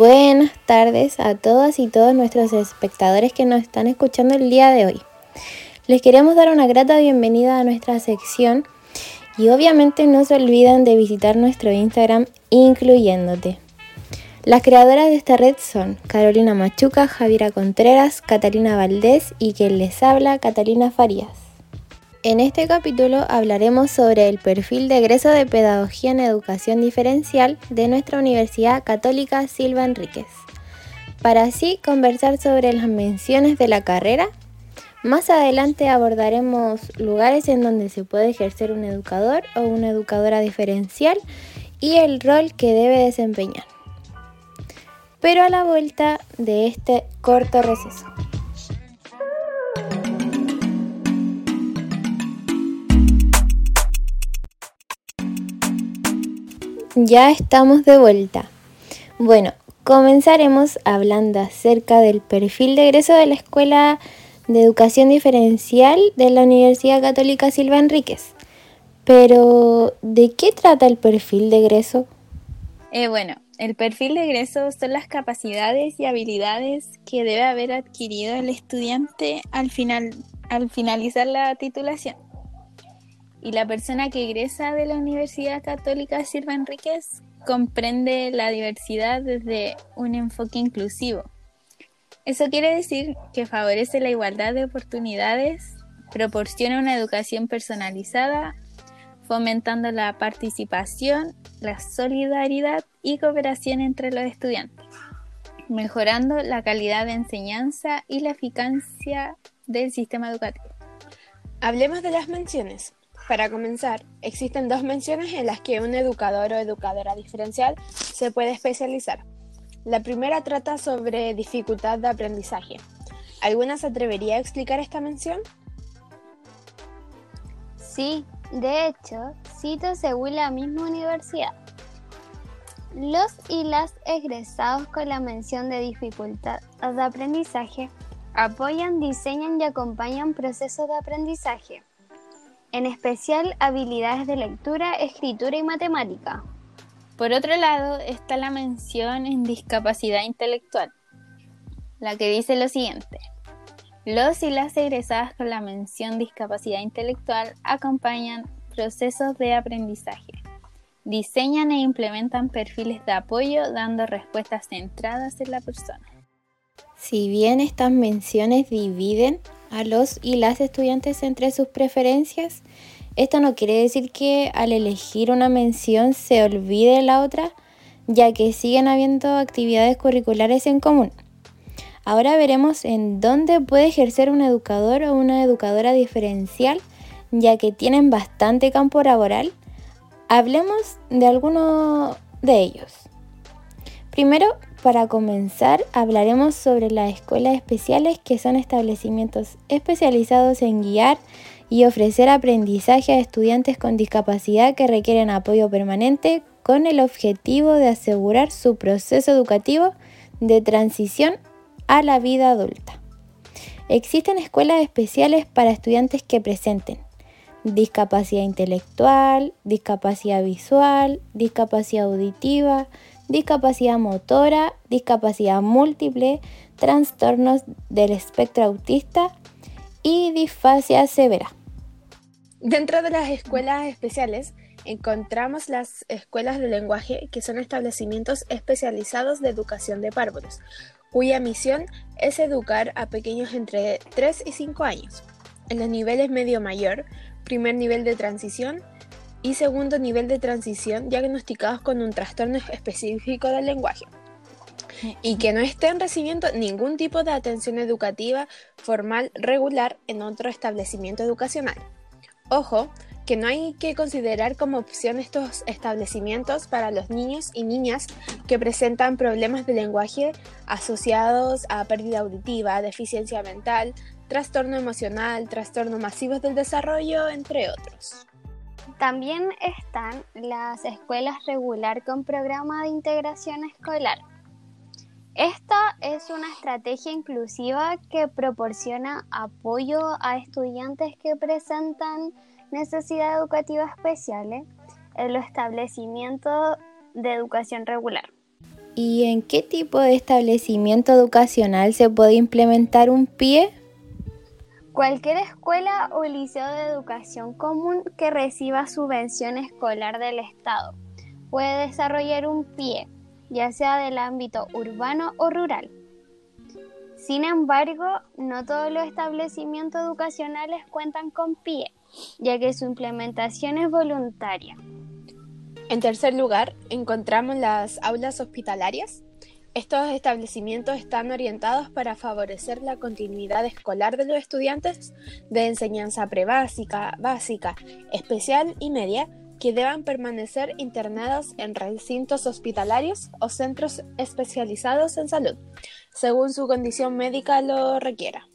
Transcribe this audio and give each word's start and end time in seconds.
Buenas 0.00 0.52
tardes 0.64 1.20
a 1.20 1.34
todas 1.34 1.78
y 1.78 1.86
todos 1.88 2.14
nuestros 2.14 2.54
espectadores 2.54 3.34
que 3.34 3.44
nos 3.44 3.60
están 3.60 3.86
escuchando 3.86 4.34
el 4.34 4.48
día 4.48 4.70
de 4.70 4.86
hoy. 4.86 5.02
Les 5.88 6.00
queremos 6.00 6.36
dar 6.36 6.48
una 6.48 6.66
grata 6.66 6.96
bienvenida 6.96 7.60
a 7.60 7.64
nuestra 7.64 8.00
sección 8.00 8.64
y 9.36 9.50
obviamente 9.50 10.06
no 10.06 10.24
se 10.24 10.36
olviden 10.36 10.84
de 10.84 10.96
visitar 10.96 11.36
nuestro 11.36 11.70
Instagram 11.70 12.24
incluyéndote. 12.48 13.58
Las 14.42 14.62
creadoras 14.62 15.10
de 15.10 15.16
esta 15.16 15.36
red 15.36 15.56
son 15.58 15.98
Carolina 16.06 16.54
Machuca, 16.54 17.06
Javiera 17.06 17.50
Contreras, 17.50 18.22
Catalina 18.22 18.76
Valdés 18.76 19.34
y 19.38 19.52
quien 19.52 19.76
les 19.76 20.02
habla, 20.02 20.38
Catalina 20.38 20.90
Farías. 20.90 21.49
En 22.22 22.38
este 22.38 22.68
capítulo 22.68 23.24
hablaremos 23.30 23.90
sobre 23.90 24.28
el 24.28 24.38
perfil 24.38 24.88
de 24.88 24.98
egreso 24.98 25.30
de 25.30 25.46
Pedagogía 25.46 26.10
en 26.10 26.20
Educación 26.20 26.82
Diferencial 26.82 27.56
de 27.70 27.88
nuestra 27.88 28.18
Universidad 28.18 28.84
Católica 28.84 29.48
Silva 29.48 29.86
Enríquez, 29.86 30.26
para 31.22 31.44
así 31.44 31.80
conversar 31.82 32.36
sobre 32.36 32.74
las 32.74 32.88
menciones 32.88 33.56
de 33.56 33.68
la 33.68 33.84
carrera. 33.84 34.28
Más 35.02 35.30
adelante 35.30 35.88
abordaremos 35.88 36.94
lugares 36.98 37.48
en 37.48 37.62
donde 37.62 37.88
se 37.88 38.04
puede 38.04 38.28
ejercer 38.28 38.70
un 38.70 38.84
educador 38.84 39.44
o 39.56 39.62
una 39.62 39.88
educadora 39.88 40.40
diferencial 40.40 41.16
y 41.80 41.96
el 41.96 42.20
rol 42.20 42.52
que 42.54 42.74
debe 42.74 42.98
desempeñar. 42.98 43.64
Pero 45.20 45.42
a 45.42 45.48
la 45.48 45.64
vuelta 45.64 46.20
de 46.36 46.66
este 46.66 47.04
corto 47.22 47.62
receso. 47.62 48.04
Ya 57.06 57.30
estamos 57.30 57.86
de 57.86 57.96
vuelta. 57.96 58.50
Bueno, 59.18 59.54
comenzaremos 59.84 60.78
hablando 60.84 61.40
acerca 61.40 61.98
del 62.00 62.20
perfil 62.20 62.76
de 62.76 62.88
egreso 62.88 63.14
de 63.14 63.24
la 63.24 63.36
Escuela 63.36 63.98
de 64.48 64.62
Educación 64.62 65.08
Diferencial 65.08 65.98
de 66.16 66.28
la 66.28 66.42
Universidad 66.42 67.00
Católica 67.00 67.50
Silva 67.50 67.78
Enríquez. 67.78 68.34
Pero, 69.04 69.94
¿de 70.02 70.32
qué 70.32 70.52
trata 70.52 70.86
el 70.86 70.98
perfil 70.98 71.48
de 71.48 71.60
egreso? 71.60 72.06
Eh, 72.92 73.08
bueno, 73.08 73.36
el 73.56 73.74
perfil 73.76 74.14
de 74.16 74.24
egreso 74.24 74.70
son 74.70 74.92
las 74.92 75.08
capacidades 75.08 75.98
y 75.98 76.04
habilidades 76.04 76.98
que 77.06 77.24
debe 77.24 77.44
haber 77.44 77.72
adquirido 77.72 78.34
el 78.34 78.50
estudiante 78.50 79.40
al, 79.52 79.70
final, 79.70 80.10
al 80.50 80.68
finalizar 80.68 81.26
la 81.26 81.54
titulación 81.54 82.29
y 83.42 83.52
la 83.52 83.66
persona 83.66 84.10
que 84.10 84.24
egresa 84.24 84.74
de 84.74 84.86
la 84.86 84.96
Universidad 84.96 85.62
Católica 85.62 86.24
Silva 86.24 86.54
Enríquez 86.54 87.22
comprende 87.46 88.30
la 88.32 88.50
diversidad 88.50 89.22
desde 89.22 89.76
un 89.96 90.14
enfoque 90.14 90.58
inclusivo. 90.58 91.24
Eso 92.24 92.48
quiere 92.50 92.74
decir 92.74 93.16
que 93.32 93.46
favorece 93.46 93.98
la 94.00 94.10
igualdad 94.10 94.52
de 94.52 94.64
oportunidades, 94.64 95.74
proporciona 96.12 96.78
una 96.78 96.96
educación 96.96 97.48
personalizada, 97.48 98.54
fomentando 99.26 99.90
la 99.90 100.18
participación, 100.18 101.34
la 101.60 101.78
solidaridad 101.80 102.84
y 103.02 103.18
cooperación 103.18 103.80
entre 103.80 104.10
los 104.10 104.24
estudiantes, 104.24 104.84
mejorando 105.68 106.36
la 106.42 106.62
calidad 106.62 107.06
de 107.06 107.12
enseñanza 107.12 108.04
y 108.06 108.20
la 108.20 108.30
eficacia 108.30 109.36
del 109.66 109.92
sistema 109.92 110.30
educativo. 110.30 110.66
Hablemos 111.60 112.02
de 112.02 112.10
las 112.10 112.28
menciones. 112.28 112.92
Para 113.28 113.48
comenzar, 113.48 114.04
existen 114.22 114.68
dos 114.68 114.82
menciones 114.82 115.32
en 115.34 115.46
las 115.46 115.60
que 115.60 115.80
un 115.80 115.94
educador 115.94 116.52
o 116.52 116.56
educadora 116.56 117.14
diferencial 117.14 117.76
se 117.94 118.32
puede 118.32 118.50
especializar. 118.50 119.24
La 119.84 120.00
primera 120.00 120.42
trata 120.42 120.78
sobre 120.78 121.34
dificultad 121.34 121.98
de 121.98 122.08
aprendizaje. 122.08 122.76
¿Alguna 123.40 123.78
se 123.78 123.86
atrevería 123.86 124.36
a 124.36 124.40
explicar 124.40 124.80
esta 124.80 125.00
mención? 125.00 125.40
Sí, 127.76 128.24
de 128.52 128.88
hecho, 128.88 129.34
cito 129.60 129.94
según 129.94 130.34
la 130.34 130.50
misma 130.50 130.88
universidad. 130.88 131.54
Los 132.94 133.32
y 133.48 133.62
las 133.64 133.94
egresados 134.04 134.88
con 134.88 135.08
la 135.08 135.20
mención 135.20 135.70
de 135.70 135.78
dificultad 135.80 136.60
de 136.80 137.02
aprendizaje 137.02 137.88
apoyan, 138.34 138.98
diseñan 138.98 139.60
y 139.60 139.64
acompañan 139.64 140.34
procesos 140.34 140.88
de 140.88 140.96
aprendizaje 140.96 141.84
en 142.72 142.86
especial 142.86 143.56
habilidades 143.58 144.26
de 144.26 144.36
lectura, 144.36 144.94
escritura 144.94 145.56
y 145.56 145.62
matemática. 145.62 146.44
Por 147.16 147.32
otro 147.32 147.56
lado 147.56 147.98
está 147.98 148.36
la 148.36 148.50
mención 148.50 149.26
en 149.26 149.44
discapacidad 149.44 150.24
intelectual, 150.24 150.90
la 151.98 152.16
que 152.16 152.30
dice 152.30 152.56
lo 152.56 152.68
siguiente. 152.68 153.18
Los 154.06 154.42
y 154.42 154.50
las 154.50 154.76
egresadas 154.76 155.34
con 155.34 155.50
la 155.50 155.60
mención 155.60 156.18
discapacidad 156.18 156.80
intelectual 156.80 157.54
acompañan 157.62 158.44
procesos 158.74 159.36
de 159.36 159.54
aprendizaje, 159.54 160.32
diseñan 161.04 161.70
e 161.70 161.80
implementan 161.80 162.48
perfiles 162.48 163.04
de 163.04 163.12
apoyo 163.12 163.70
dando 163.72 164.06
respuestas 164.06 164.68
centradas 164.68 165.40
en 165.40 165.50
la 165.50 165.60
persona. 165.60 166.00
Si 166.96 167.28
bien 167.28 167.60
estas 167.60 167.90
menciones 167.90 168.70
dividen 168.70 169.40
a 169.70 169.84
los 169.84 170.18
y 170.22 170.36
las 170.36 170.60
estudiantes 170.60 171.22
entre 171.22 171.50
sus 171.50 171.68
preferencias. 171.68 172.62
Esto 173.16 173.40
no 173.40 173.54
quiere 173.54 173.80
decir 173.80 174.10
que 174.12 174.50
al 174.54 174.72
elegir 174.72 175.30
una 175.30 175.48
mención 175.48 176.12
se 176.12 176.42
olvide 176.42 177.02
la 177.02 177.22
otra, 177.22 177.52
ya 178.06 178.32
que 178.32 178.52
siguen 178.52 178.88
habiendo 178.88 179.36
actividades 179.36 179.96
curriculares 179.96 180.66
en 180.66 180.80
común. 180.80 181.12
Ahora 182.04 182.36
veremos 182.36 182.84
en 182.84 183.20
dónde 183.20 183.60
puede 183.60 183.86
ejercer 183.86 184.30
un 184.30 184.40
educador 184.40 185.04
o 185.04 185.14
una 185.14 185.42
educadora 185.42 185.92
diferencial, 185.92 186.80
ya 187.30 187.56
que 187.56 187.72
tienen 187.72 188.10
bastante 188.10 188.70
campo 188.70 189.02
laboral. 189.02 189.52
Hablemos 190.28 190.98
de 191.10 191.26
alguno 191.26 192.16
de 192.42 192.60
ellos. 192.60 192.92
Primero, 194.10 194.46
para 194.82 195.06
comenzar, 195.06 195.84
hablaremos 195.92 196.54
sobre 196.54 196.90
las 196.90 197.12
escuelas 197.12 197.54
especiales 197.54 198.18
que 198.18 198.38
son 198.38 198.56
establecimientos 198.56 199.56
especializados 199.68 200.62
en 200.62 200.82
guiar 200.82 201.18
y 201.68 201.84
ofrecer 201.84 202.28
aprendizaje 202.28 203.12
a 203.12 203.18
estudiantes 203.18 203.78
con 203.78 203.96
discapacidad 203.96 204.74
que 204.74 204.86
requieren 204.86 205.30
apoyo 205.30 205.70
permanente 205.70 206.42
con 206.62 206.86
el 206.86 207.00
objetivo 207.00 207.72
de 207.72 207.88
asegurar 207.88 208.50
su 208.50 208.76
proceso 208.76 209.30
educativo 209.30 209.94
de 210.40 210.60
transición 210.60 211.34
a 211.86 212.02
la 212.02 212.18
vida 212.18 212.50
adulta. 212.50 213.00
Existen 213.88 214.38
escuelas 214.38 214.82
especiales 214.82 215.46
para 215.46 215.70
estudiantes 215.70 216.22
que 216.22 216.40
presenten 216.40 216.98
discapacidad 217.64 218.42
intelectual, 218.42 219.52
discapacidad 219.64 220.42
visual, 220.42 221.20
discapacidad 221.34 222.06
auditiva, 222.06 222.88
discapacidad 223.30 223.96
motora, 223.96 224.74
discapacidad 224.88 225.62
múltiple, 225.62 226.40
trastornos 226.76 227.62
del 227.88 228.10
espectro 228.10 228.64
autista 228.64 229.28
y 230.02 230.32
disfasia 230.32 231.06
severa. 231.06 231.52
Dentro 232.60 233.02
de 233.02 233.10
las 233.10 233.30
escuelas 233.30 233.86
especiales 233.86 234.52
encontramos 234.84 235.68
las 235.68 236.04
escuelas 236.08 236.58
de 236.58 236.68
lenguaje 236.68 237.28
que 237.30 237.40
son 237.40 237.58
establecimientos 237.58 238.44
especializados 238.48 239.40
de 239.40 239.50
educación 239.50 240.00
de 240.00 240.10
párvulos, 240.10 240.58
cuya 241.12 241.38
misión 241.38 241.86
es 242.18 242.40
educar 242.40 242.92
a 242.96 243.06
pequeños 243.06 243.54
entre 243.54 244.00
3 244.12 244.42
y 244.44 244.52
5 244.52 244.82
años. 244.82 245.22
En 245.68 245.78
los 245.78 245.88
niveles 245.88 246.30
medio 246.30 246.60
mayor, 246.60 247.04
primer 247.44 247.76
nivel 247.76 248.02
de 248.02 248.16
transición, 248.16 248.82
y 249.42 249.54
segundo 249.54 249.98
nivel 249.98 250.28
de 250.28 250.38
transición 250.38 251.08
diagnosticados 251.08 251.80
con 251.80 252.02
un 252.02 252.10
trastorno 252.10 252.58
específico 252.72 253.48
del 253.48 253.66
lenguaje 253.66 254.04
y 255.22 255.36
que 255.36 255.52
no 255.52 255.60
estén 255.60 255.98
recibiendo 255.98 256.52
ningún 256.52 256.96
tipo 256.96 257.24
de 257.24 257.32
atención 257.32 257.78
educativa 257.78 258.48
formal 258.76 259.30
regular 259.34 259.98
en 260.06 260.22
otro 260.22 260.48
establecimiento 260.48 261.22
educacional. 261.22 261.76
Ojo, 262.50 262.90
que 263.26 263.36
no 263.36 263.46
hay 263.46 263.74
que 263.74 263.94
considerar 263.94 264.56
como 264.56 264.78
opción 264.78 265.20
estos 265.20 265.62
establecimientos 265.66 266.66
para 266.66 266.90
los 266.90 267.10
niños 267.10 267.50
y 267.54 267.62
niñas 267.62 268.08
que 268.48 268.58
presentan 268.58 269.16
problemas 269.16 269.66
de 269.66 269.74
lenguaje 269.74 270.32
asociados 270.66 271.64
a 271.68 271.84
pérdida 271.84 272.20
auditiva, 272.20 272.82
deficiencia 272.82 273.42
mental, 273.42 273.94
trastorno 274.26 274.76
emocional, 274.76 275.48
trastorno 275.48 275.98
masivos 275.98 276.42
del 276.42 276.56
desarrollo, 276.56 277.28
entre 277.28 277.70
otros. 277.70 278.26
También 279.00 279.48
están 279.62 280.22
las 280.34 280.84
escuelas 280.84 281.36
regular 281.46 282.04
con 282.04 282.22
programa 282.22 282.82
de 282.82 282.90
integración 282.90 283.64
escolar. 283.64 284.18
Esta 285.34 285.96
es 286.02 286.28
una 286.28 286.46
estrategia 286.52 287.10
inclusiva 287.10 287.96
que 288.10 288.28
proporciona 288.28 289.26
apoyo 289.30 290.00
a 290.20 290.36
estudiantes 290.36 291.14
que 291.16 291.34
presentan 291.34 292.34
necesidades 292.72 293.38
educativas 293.38 293.90
especiales 293.96 294.64
en 295.16 295.32
los 295.32 295.46
establecimientos 295.46 296.76
de 297.14 297.32
educación 297.32 297.86
regular. 297.86 298.28
¿Y 298.96 299.32
en 299.32 299.40
qué 299.40 299.62
tipo 299.62 299.98
de 299.98 300.14
establecimiento 300.14 301.12
educacional 301.12 301.94
se 301.94 302.10
puede 302.10 302.34
implementar 302.34 303.08
un 303.08 303.24
PIE? 303.24 303.70
Cualquier 304.92 305.36
escuela 305.36 306.10
o 306.12 306.24
liceo 306.24 306.66
de 306.66 306.82
educación 306.82 307.54
común 307.54 308.02
que 308.16 308.30
reciba 308.30 308.86
subvención 308.86 309.56
escolar 309.56 310.18
del 310.18 310.40
Estado 310.40 310.94
puede 311.48 311.86
desarrollar 311.86 312.46
un 312.48 312.64
PIE, 312.64 313.08
ya 313.50 313.70
sea 313.70 313.98
del 313.98 314.18
ámbito 314.18 314.66
urbano 314.72 315.32
o 315.36 315.48
rural. 315.48 315.90
Sin 317.16 317.44
embargo, 317.44 318.04
no 318.36 318.64
todos 318.64 318.90
los 318.90 319.04
establecimientos 319.04 320.00
educacionales 320.00 320.84
cuentan 320.90 321.30
con 321.30 321.54
PIE, 321.54 321.92
ya 322.38 322.58
que 322.58 322.72
su 322.72 322.84
implementación 322.84 323.78
es 323.78 323.90
voluntaria. 323.90 324.76
En 325.88 326.00
tercer 326.00 326.34
lugar, 326.34 326.74
encontramos 326.88 327.56
las 327.56 328.00
aulas 328.02 328.40
hospitalarias. 328.40 329.22
Estos 329.72 330.08
establecimientos 330.10 330.96
están 330.96 331.30
orientados 331.30 331.90
para 331.90 332.16
favorecer 332.16 332.82
la 332.82 332.96
continuidad 332.96 333.64
escolar 333.64 334.16
de 334.16 334.24
los 334.24 334.36
estudiantes 334.36 335.14
de 335.48 335.68
enseñanza 335.68 336.26
prebásica, 336.26 337.16
básica, 337.20 337.76
especial 338.12 338.74
y 338.80 338.90
media 338.90 339.28
que 339.60 339.72
deban 339.72 340.02
permanecer 340.02 340.74
internados 340.78 341.54
en 341.56 341.76
recintos 341.76 342.46
hospitalarios 342.46 343.30
o 343.40 343.48
centros 343.48 344.02
especializados 344.18 345.16
en 345.18 345.28
salud, 345.28 345.56
según 346.12 346.52
su 346.52 346.66
condición 346.66 347.16
médica 347.16 347.62
lo 347.62 348.00
requiera. 348.00 348.48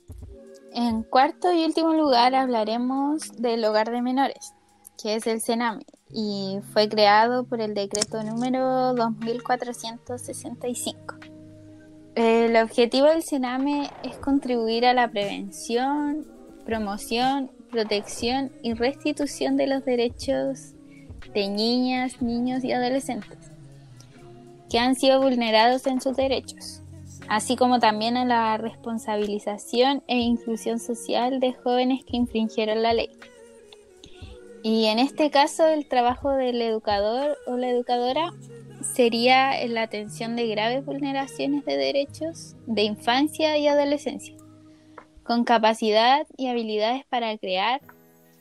En 0.74 1.04
cuarto 1.04 1.54
y 1.54 1.64
último 1.64 1.94
lugar 1.94 2.36
hablaremos 2.36 3.32
del 3.38 3.64
hogar 3.64 3.90
de 3.90 4.02
menores, 4.02 4.54
que 5.02 5.16
es 5.16 5.28
el 5.28 5.42
CENAME, 5.42 5.86
y 6.16 6.60
fue 6.72 6.88
creado 6.88 7.44
por 7.44 7.60
el 7.60 7.74
decreto 7.74 8.24
número 8.24 8.94
2465. 8.94 11.16
El 12.16 12.56
objetivo 12.56 13.08
del 13.08 13.22
CENAME 13.22 13.92
es 14.04 14.16
contribuir 14.16 14.86
a 14.86 14.94
la 14.94 15.12
prevención, 15.12 16.26
promoción, 16.64 17.52
protección 17.70 18.54
y 18.64 18.74
restitución 18.74 19.58
de 19.58 19.68
los 19.68 19.84
derechos 19.84 20.76
de 21.34 21.50
niñas, 21.50 22.22
niños 22.22 22.64
y 22.64 22.72
adolescentes 22.72 23.52
que 24.70 24.80
han 24.80 24.96
sido 24.96 25.22
vulnerados 25.22 25.86
en 25.86 26.02
sus 26.02 26.16
derechos, 26.16 26.82
así 27.28 27.56
como 27.56 27.80
también 27.80 28.18
a 28.18 28.26
la 28.26 28.58
responsabilización 28.58 30.04
e 30.08 30.18
inclusión 30.18 30.80
social 30.80 31.40
de 31.40 31.54
jóvenes 31.54 32.04
que 32.06 32.18
infringieron 32.18 32.82
la 32.82 32.94
ley. 32.94 33.10
Y 34.68 34.86
en 34.86 34.98
este 34.98 35.30
caso 35.30 35.68
el 35.68 35.88
trabajo 35.88 36.32
del 36.32 36.60
educador 36.60 37.38
o 37.46 37.56
la 37.56 37.70
educadora 37.70 38.34
sería 38.82 39.64
la 39.68 39.84
atención 39.84 40.36
de 40.36 40.48
graves 40.48 40.84
vulneraciones 40.84 41.64
de 41.66 41.78
derechos 41.78 42.56
de 42.66 42.82
infancia 42.82 43.60
y 43.60 43.68
adolescencia, 43.68 44.34
con 45.22 45.44
capacidad 45.44 46.26
y 46.36 46.48
habilidades 46.48 47.06
para 47.06 47.38
crear, 47.38 47.80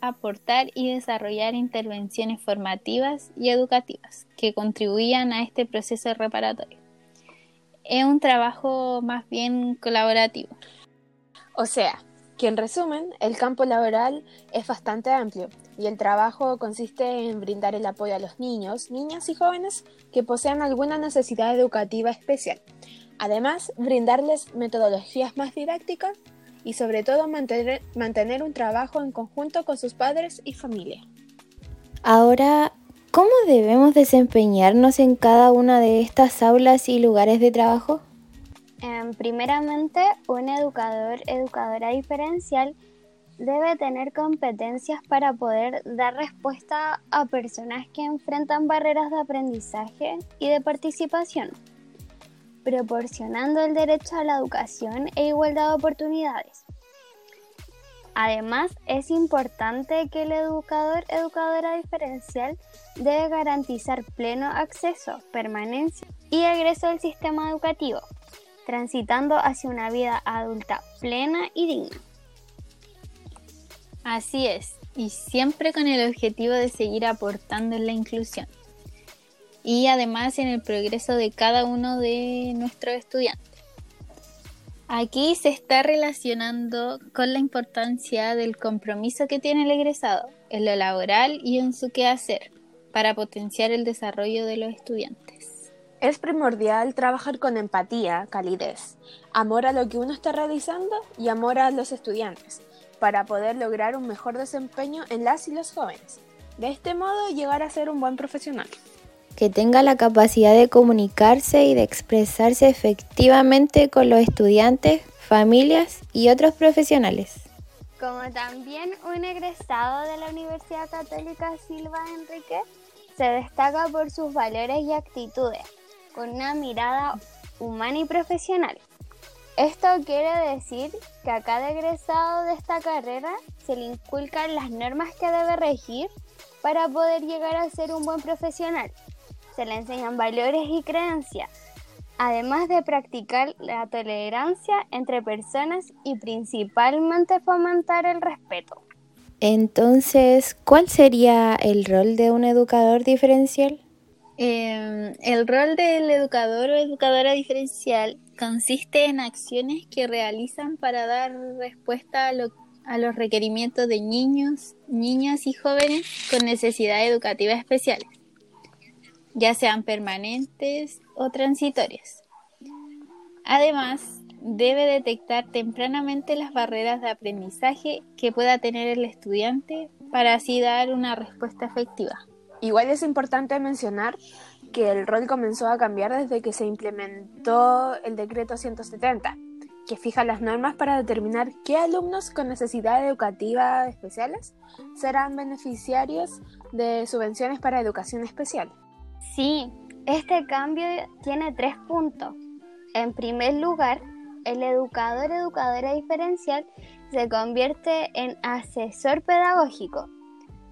aportar 0.00 0.68
y 0.74 0.94
desarrollar 0.94 1.54
intervenciones 1.54 2.40
formativas 2.40 3.30
y 3.36 3.50
educativas 3.50 4.26
que 4.38 4.54
contribuyan 4.54 5.30
a 5.34 5.42
este 5.42 5.66
proceso 5.66 6.14
reparatorio. 6.14 6.78
Es 7.84 8.02
un 8.02 8.18
trabajo 8.18 9.02
más 9.02 9.28
bien 9.28 9.74
colaborativo. 9.74 10.56
O 11.54 11.66
sea, 11.66 12.02
que 12.38 12.48
en 12.48 12.56
resumen, 12.56 13.10
el 13.20 13.36
campo 13.36 13.66
laboral 13.66 14.24
es 14.54 14.66
bastante 14.66 15.10
amplio 15.10 15.50
y 15.78 15.86
el 15.86 15.96
trabajo 15.96 16.58
consiste 16.58 17.28
en 17.28 17.40
brindar 17.40 17.74
el 17.74 17.86
apoyo 17.86 18.14
a 18.14 18.18
los 18.18 18.38
niños, 18.38 18.90
niñas 18.90 19.28
y 19.28 19.34
jóvenes 19.34 19.84
que 20.12 20.22
posean 20.22 20.62
alguna 20.62 20.98
necesidad 20.98 21.54
educativa 21.54 22.10
especial. 22.10 22.60
Además, 23.18 23.72
brindarles 23.76 24.54
metodologías 24.54 25.36
más 25.36 25.54
didácticas 25.54 26.18
y 26.64 26.72
sobre 26.74 27.02
todo 27.02 27.28
mantener, 27.28 27.82
mantener 27.94 28.42
un 28.42 28.52
trabajo 28.52 29.00
en 29.02 29.12
conjunto 29.12 29.64
con 29.64 29.76
sus 29.76 29.94
padres 29.94 30.40
y 30.44 30.54
familia. 30.54 31.02
Ahora, 32.02 32.72
¿cómo 33.10 33.30
debemos 33.46 33.94
desempeñarnos 33.94 34.98
en 34.98 35.16
cada 35.16 35.52
una 35.52 35.80
de 35.80 36.00
estas 36.00 36.42
aulas 36.42 36.88
y 36.88 36.98
lugares 36.98 37.40
de 37.40 37.50
trabajo? 37.50 38.00
Em, 38.80 39.14
primeramente, 39.14 40.00
un 40.28 40.48
educador, 40.48 41.20
educadora 41.26 41.90
diferencial 41.90 42.74
debe 43.38 43.76
tener 43.76 44.12
competencias 44.12 45.00
para 45.08 45.32
poder 45.32 45.82
dar 45.84 46.14
respuesta 46.14 47.00
a 47.10 47.26
personas 47.26 47.86
que 47.88 48.04
enfrentan 48.04 48.66
barreras 48.66 49.10
de 49.10 49.20
aprendizaje 49.20 50.18
y 50.38 50.48
de 50.48 50.60
participación 50.60 51.50
proporcionando 52.64 53.60
el 53.60 53.74
derecho 53.74 54.16
a 54.16 54.24
la 54.24 54.38
educación 54.38 55.08
e 55.14 55.28
igualdad 55.28 55.68
de 55.68 55.74
oportunidades. 55.74 56.64
Además, 58.16 58.72
es 58.86 59.10
importante 59.10 60.08
que 60.08 60.22
el 60.22 60.32
educador 60.32 61.04
educadora 61.08 61.76
diferencial 61.76 62.56
debe 62.96 63.28
garantizar 63.28 64.04
pleno 64.16 64.46
acceso, 64.46 65.18
permanencia 65.32 66.06
y 66.30 66.44
egreso 66.44 66.86
al 66.86 67.00
sistema 67.00 67.50
educativo, 67.50 68.00
transitando 68.66 69.36
hacia 69.36 69.68
una 69.68 69.90
vida 69.90 70.22
adulta 70.24 70.80
plena 71.00 71.48
y 71.54 71.66
digna. 71.66 72.00
Así 74.04 74.46
es, 74.46 74.76
y 74.94 75.08
siempre 75.08 75.72
con 75.72 75.86
el 75.86 76.06
objetivo 76.06 76.52
de 76.52 76.68
seguir 76.68 77.06
aportando 77.06 77.74
en 77.74 77.86
la 77.86 77.92
inclusión 77.92 78.46
y 79.62 79.86
además 79.86 80.38
en 80.38 80.48
el 80.48 80.60
progreso 80.60 81.14
de 81.14 81.30
cada 81.30 81.64
uno 81.64 81.98
de 81.98 82.52
nuestros 82.54 82.96
estudiantes. 82.96 83.64
Aquí 84.88 85.34
se 85.36 85.48
está 85.48 85.82
relacionando 85.82 87.00
con 87.14 87.32
la 87.32 87.38
importancia 87.38 88.34
del 88.34 88.58
compromiso 88.58 89.26
que 89.26 89.38
tiene 89.38 89.64
el 89.64 89.70
egresado 89.70 90.28
en 90.50 90.66
lo 90.66 90.76
laboral 90.76 91.40
y 91.42 91.58
en 91.58 91.72
su 91.72 91.88
quehacer 91.88 92.50
para 92.92 93.14
potenciar 93.14 93.70
el 93.70 93.84
desarrollo 93.84 94.44
de 94.44 94.58
los 94.58 94.74
estudiantes. 94.74 95.72
Es 96.02 96.18
primordial 96.18 96.94
trabajar 96.94 97.38
con 97.38 97.56
empatía, 97.56 98.26
calidez, 98.28 98.98
amor 99.32 99.64
a 99.64 99.72
lo 99.72 99.88
que 99.88 99.96
uno 99.96 100.12
está 100.12 100.32
realizando 100.32 100.94
y 101.16 101.28
amor 101.28 101.58
a 101.58 101.70
los 101.70 101.90
estudiantes 101.90 102.60
para 103.04 103.26
poder 103.26 103.56
lograr 103.56 103.98
un 103.98 104.06
mejor 104.06 104.38
desempeño 104.38 105.04
en 105.10 105.24
las 105.24 105.46
y 105.46 105.52
los 105.52 105.72
jóvenes. 105.72 106.20
De 106.56 106.70
este 106.70 106.94
modo 106.94 107.28
llegar 107.28 107.62
a 107.62 107.68
ser 107.68 107.90
un 107.90 108.00
buen 108.00 108.16
profesional 108.16 108.66
que 109.36 109.50
tenga 109.50 109.82
la 109.82 109.98
capacidad 109.98 110.54
de 110.54 110.70
comunicarse 110.70 111.64
y 111.64 111.74
de 111.74 111.82
expresarse 111.82 112.66
efectivamente 112.66 113.90
con 113.90 114.08
los 114.08 114.20
estudiantes, 114.20 115.02
familias 115.18 116.00
y 116.14 116.30
otros 116.30 116.54
profesionales. 116.54 117.40
Como 118.00 118.22
también 118.32 118.92
un 119.14 119.22
egresado 119.22 120.10
de 120.10 120.16
la 120.16 120.30
Universidad 120.30 120.88
Católica 120.88 121.52
Silva 121.68 121.98
Enrique 122.18 122.60
se 123.18 123.24
destaca 123.24 123.86
por 123.88 124.10
sus 124.10 124.32
valores 124.32 124.78
y 124.80 124.94
actitudes, 124.94 125.60
con 126.14 126.30
una 126.30 126.54
mirada 126.54 127.20
humana 127.58 127.98
y 127.98 128.06
profesional. 128.06 128.78
Esto 129.56 129.88
quiere 130.04 130.54
decir 130.54 130.90
que 131.22 131.30
a 131.30 131.42
cada 131.42 131.70
egresado 131.70 132.44
de 132.44 132.54
esta 132.54 132.80
carrera 132.80 133.32
se 133.64 133.76
le 133.76 133.86
inculcan 133.86 134.54
las 134.54 134.70
normas 134.70 135.14
que 135.14 135.30
debe 135.30 135.56
regir 135.56 136.08
para 136.62 136.88
poder 136.88 137.22
llegar 137.22 137.56
a 137.56 137.70
ser 137.70 137.92
un 137.92 138.04
buen 138.04 138.20
profesional 138.20 138.90
se 139.54 139.64
le 139.64 139.74
enseñan 139.74 140.16
valores 140.16 140.68
y 140.68 140.82
creencias, 140.82 141.50
además 142.18 142.68
de 142.68 142.82
practicar 142.82 143.54
la 143.58 143.86
tolerancia 143.86 144.74
entre 144.90 145.22
personas 145.22 145.92
y 146.04 146.18
principalmente 146.18 147.40
fomentar 147.40 148.06
el 148.06 148.20
respeto. 148.20 148.82
Entonces, 149.40 150.56
¿cuál 150.64 150.88
sería 150.88 151.54
el 151.56 151.84
rol 151.84 152.16
de 152.16 152.30
un 152.30 152.44
educador 152.44 153.04
diferencial? 153.04 153.83
Em, 154.36 155.14
el 155.22 155.46
rol 155.46 155.76
del 155.76 156.10
educador 156.10 156.70
o 156.70 156.76
educadora 156.76 157.32
diferencial 157.32 158.18
consiste 158.38 159.04
en 159.04 159.20
acciones 159.20 159.86
que 159.86 160.06
realizan 160.06 160.76
para 160.76 161.06
dar 161.06 161.32
respuesta 161.58 162.28
a 162.28 162.98
los 162.98 163.14
requerimientos 163.14 163.86
de 163.86 164.00
niños, 164.00 164.74
niñas 164.88 165.46
y 165.46 165.52
jóvenes 165.52 166.04
con 166.30 166.44
necesidades 166.44 167.10
educativas 167.10 167.58
especiales 167.58 168.08
ya 169.34 169.52
sean 169.54 169.82
permanentes 169.82 171.02
o 171.16 171.30
transitorias. 171.30 172.22
Además, 173.44 174.20
debe 174.40 174.86
detectar 174.86 175.50
tempranamente 175.50 176.36
las 176.36 176.52
barreras 176.52 177.02
de 177.02 177.10
aprendizaje 177.10 178.02
que 178.16 178.32
pueda 178.32 178.58
tener 178.58 178.88
el 178.88 179.04
estudiante 179.04 179.90
para 180.10 180.34
así 180.34 180.60
dar 180.60 180.92
una 180.92 181.14
respuesta 181.14 181.66
efectiva. 181.66 182.26
Igual 182.64 182.88
es 182.88 183.02
importante 183.02 183.60
mencionar 183.60 184.16
que 184.72 184.90
el 184.90 185.06
rol 185.06 185.26
comenzó 185.26 185.68
a 185.68 185.76
cambiar 185.76 186.16
desde 186.16 186.40
que 186.40 186.54
se 186.54 186.64
implementó 186.64 187.94
el 188.04 188.16
decreto 188.16 188.56
170, 188.56 189.36
que 189.86 189.98
fija 189.98 190.24
las 190.24 190.40
normas 190.40 190.74
para 190.74 190.96
determinar 190.96 191.50
qué 191.62 191.76
alumnos 191.76 192.30
con 192.30 192.48
necesidades 192.48 193.06
educativas 193.06 193.90
especiales 193.90 194.54
serán 194.94 195.36
beneficiarios 195.36 196.40
de 196.72 197.06
subvenciones 197.06 197.60
para 197.60 197.82
educación 197.82 198.24
especial. 198.24 198.72
Sí, 199.36 199.70
Este 200.06 200.46
cambio 200.46 200.86
tiene 201.22 201.52
tres 201.52 201.76
puntos. 201.86 202.34
En 202.94 203.12
primer 203.12 203.56
lugar, 203.56 204.00
el 204.46 204.62
educador 204.62 205.30
educadora 205.30 205.92
diferencial 205.92 206.64
se 207.10 207.28
convierte 207.28 208.10
en 208.14 208.38
asesor 208.42 209.20
pedagógico, 209.20 210.08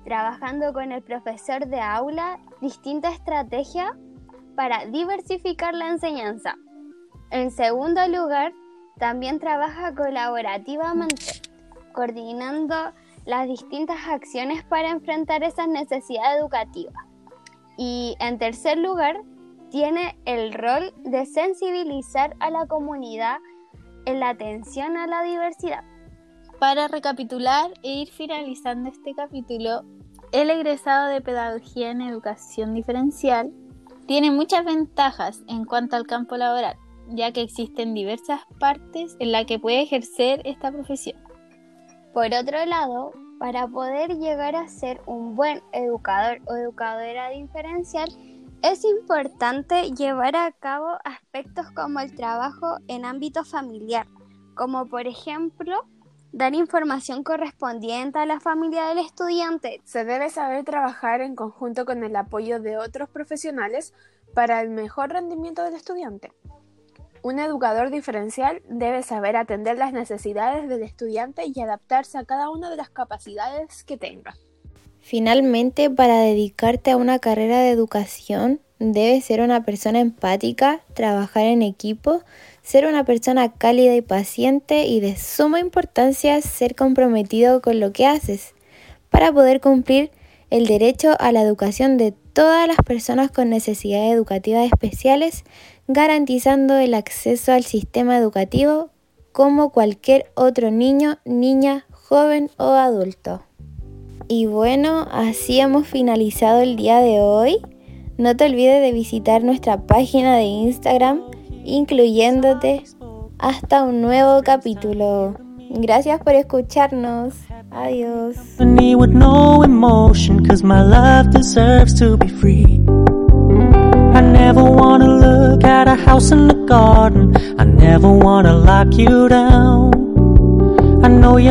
trabajando 0.05 0.73
con 0.73 0.93
el 0.93 1.03
profesor 1.03 1.67
de 1.67 1.81
aula 1.81 2.39
distintas 2.61 3.15
estrategias 3.15 3.91
para 4.57 4.87
diversificar 4.87 5.75
la 5.75 5.89
enseñanza. 5.89 6.57
En 7.31 7.51
segundo 7.51 8.07
lugar, 8.09 8.53
también 8.99 9.39
trabaja 9.39 9.95
colaborativamente, 9.95 11.41
coordinando 11.93 12.75
las 13.25 13.47
distintas 13.47 14.07
acciones 14.09 14.65
para 14.65 14.91
enfrentar 14.91 15.43
esas 15.43 15.69
necesidades 15.69 16.41
educativas. 16.41 17.05
Y 17.77 18.17
en 18.21 18.39
tercer 18.39 18.79
lugar, 18.79 19.17
tiene 19.71 20.19
el 20.27 20.53
rol 20.53 20.93
de 20.99 21.25
sensibilizar 21.25 22.37
a 22.41 22.51
la 22.51 22.67
comunidad 22.67 23.39
en 24.05 24.21
la 24.21 24.31
atención 24.31 24.97
a 24.99 25.07
la 25.07 25.23
diversidad. 25.23 25.85
Para 26.63 26.87
recapitular 26.87 27.73
e 27.83 27.93
ir 28.03 28.09
finalizando 28.13 28.89
este 28.89 29.17
capítulo, 29.17 29.83
el 30.31 30.49
egresado 30.49 31.09
de 31.09 31.21
Pedagogía 31.21 31.91
en 31.91 32.01
Educación 32.01 32.73
Diferencial 32.73 33.53
tiene 34.07 34.31
muchas 34.31 34.65
ventajas 34.65 35.43
en 35.49 35.65
cuanto 35.65 35.97
al 35.97 36.07
campo 36.07 36.37
laboral, 36.37 36.77
ya 37.09 37.33
que 37.33 37.43
existen 37.43 37.95
diversas 37.95 38.43
partes 38.61 39.17
en 39.19 39.33
las 39.33 39.47
que 39.47 39.59
puede 39.59 39.83
ejercer 39.83 40.41
esta 40.45 40.71
profesión. 40.71 41.19
Por 42.15 42.27
otro 42.33 42.65
lado, 42.65 43.11
para 43.41 43.67
poder 43.67 44.17
llegar 44.19 44.55
a 44.55 44.69
ser 44.69 45.01
un 45.07 45.35
buen 45.35 45.63
educador 45.73 46.43
o 46.47 46.55
educadora 46.55 47.31
diferencial, 47.31 48.09
es 48.63 48.85
importante 48.85 49.91
llevar 49.91 50.37
a 50.37 50.53
cabo 50.53 50.91
aspectos 51.03 51.69
como 51.73 51.99
el 51.99 52.15
trabajo 52.15 52.77
en 52.87 53.05
ámbito 53.05 53.43
familiar, 53.43 54.07
como 54.55 54.87
por 54.87 55.09
ejemplo 55.09 55.89
dar 56.33 56.55
información 56.55 57.23
correspondiente 57.23 58.19
a 58.19 58.27
la 58.27 58.41
familia 58.41 58.87
del 58.87 58.99
estudiante. 58.99 59.81
Se 59.85 60.05
debe 60.05 60.31
saber 60.31 60.65
trabajar 60.65 61.21
en 61.21 61.37
conjunto 61.37 61.85
con 61.85 62.03
el 62.03 62.17
apoyo 62.17 62.59
de 62.59 62.79
otros 62.79 63.09
profesionales 63.11 63.93
para 64.35 64.63
el 64.63 64.71
mejor 64.71 65.11
rendimiento 65.11 65.63
del 65.63 65.75
estudiante. 65.75 66.33
Un 67.23 67.39
educador 67.39 67.91
diferencial 67.91 68.63
debe 68.69 69.03
saber 69.03 69.37
atender 69.37 69.79
las 69.79 69.93
necesidades 69.93 70.69
del 70.69 70.83
estudiante 70.83 71.45
y 71.47 71.61
adaptarse 71.61 72.19
a 72.19 72.25
cada 72.25 72.51
una 72.51 72.71
de 72.71 72.77
las 72.77 72.91
capacidades 72.91 73.85
que 73.85 73.97
tenga. 73.97 74.35
Finalmente, 75.01 75.91
para 75.91 76.19
dedicarte 76.21 76.93
a 76.93 76.97
una 76.97 77.19
carrera 77.19 77.59
de 77.59 77.71
educación, 77.71 78.61
debes 78.79 79.25
ser 79.25 79.41
una 79.41 79.65
persona 79.65 80.01
empática, 80.01 80.81
trabajar 80.95 81.45
en 81.45 81.63
equipo, 81.63 82.23
ser 82.63 82.87
una 82.87 83.05
persona 83.05 83.53
cálida 83.53 83.95
y 83.95 84.03
paciente 84.03 84.87
y 84.87 85.01
de 85.01 85.17
suma 85.17 85.61
importancia 85.61 86.41
ser 86.41 86.75
comprometido 86.75 87.61
con 87.61 87.81
lo 87.81 87.93
que 87.93 88.07
haces 88.07 88.55
para 89.11 89.33
poder 89.33 89.61
cumplir 89.61 90.11
el 90.51 90.67
derecho 90.67 91.15
a 91.19 91.33
la 91.33 91.43
educación 91.43 91.97
de 91.97 92.13
todas 92.33 92.67
las 92.69 92.77
personas 92.77 93.31
con 93.31 93.51
necesidades 93.51 94.13
educativas 94.13 94.67
especiales, 94.67 95.45
garantizando 95.89 96.77
el 96.79 96.95
acceso 96.95 97.53
al 97.53 97.65
sistema 97.65 98.17
educativo 98.17 98.91
como 99.33 99.71
cualquier 99.71 100.31
otro 100.35 100.71
niño, 100.71 101.19
niña, 101.25 101.87
joven 101.91 102.51
o 102.59 102.73
adulto. 102.73 103.43
Y 104.29 104.47
bueno, 104.47 105.09
así 105.11 105.61
hemos 105.61 105.87
finalizado 105.87 106.61
el 106.61 106.77
día 106.77 107.01
de 107.01 107.21
hoy. 107.21 107.59
No 108.19 108.37
te 108.37 108.45
olvides 108.45 108.81
de 108.81 108.93
visitar 108.93 109.43
nuestra 109.43 109.87
página 109.87 110.37
de 110.37 110.45
Instagram, 110.45 111.23
incluyéndote 111.65 112.85
hasta 113.39 113.83
un 113.83 114.03
nuevo 114.03 114.43
capítulo. 114.43 115.35
Gracias 115.71 116.21
por 116.21 116.35
escucharnos. 116.35 117.35
Adiós. 117.71 118.37
I 124.15 124.21
never 124.21 124.63
wanna 124.63 125.09
look 125.09 125.65
at 125.65 125.89
a 125.89 125.97
house 125.97 126.31
in 126.33 126.47
the 126.49 126.55
garden. 126.67 127.35
I 127.59 127.65
never 127.65 128.09
wanna 128.09 128.53
lock 128.53 128.99
you 128.99 129.29
down. 129.29 129.91
I 131.03 131.09
know 131.09 131.39
you're 131.39 131.51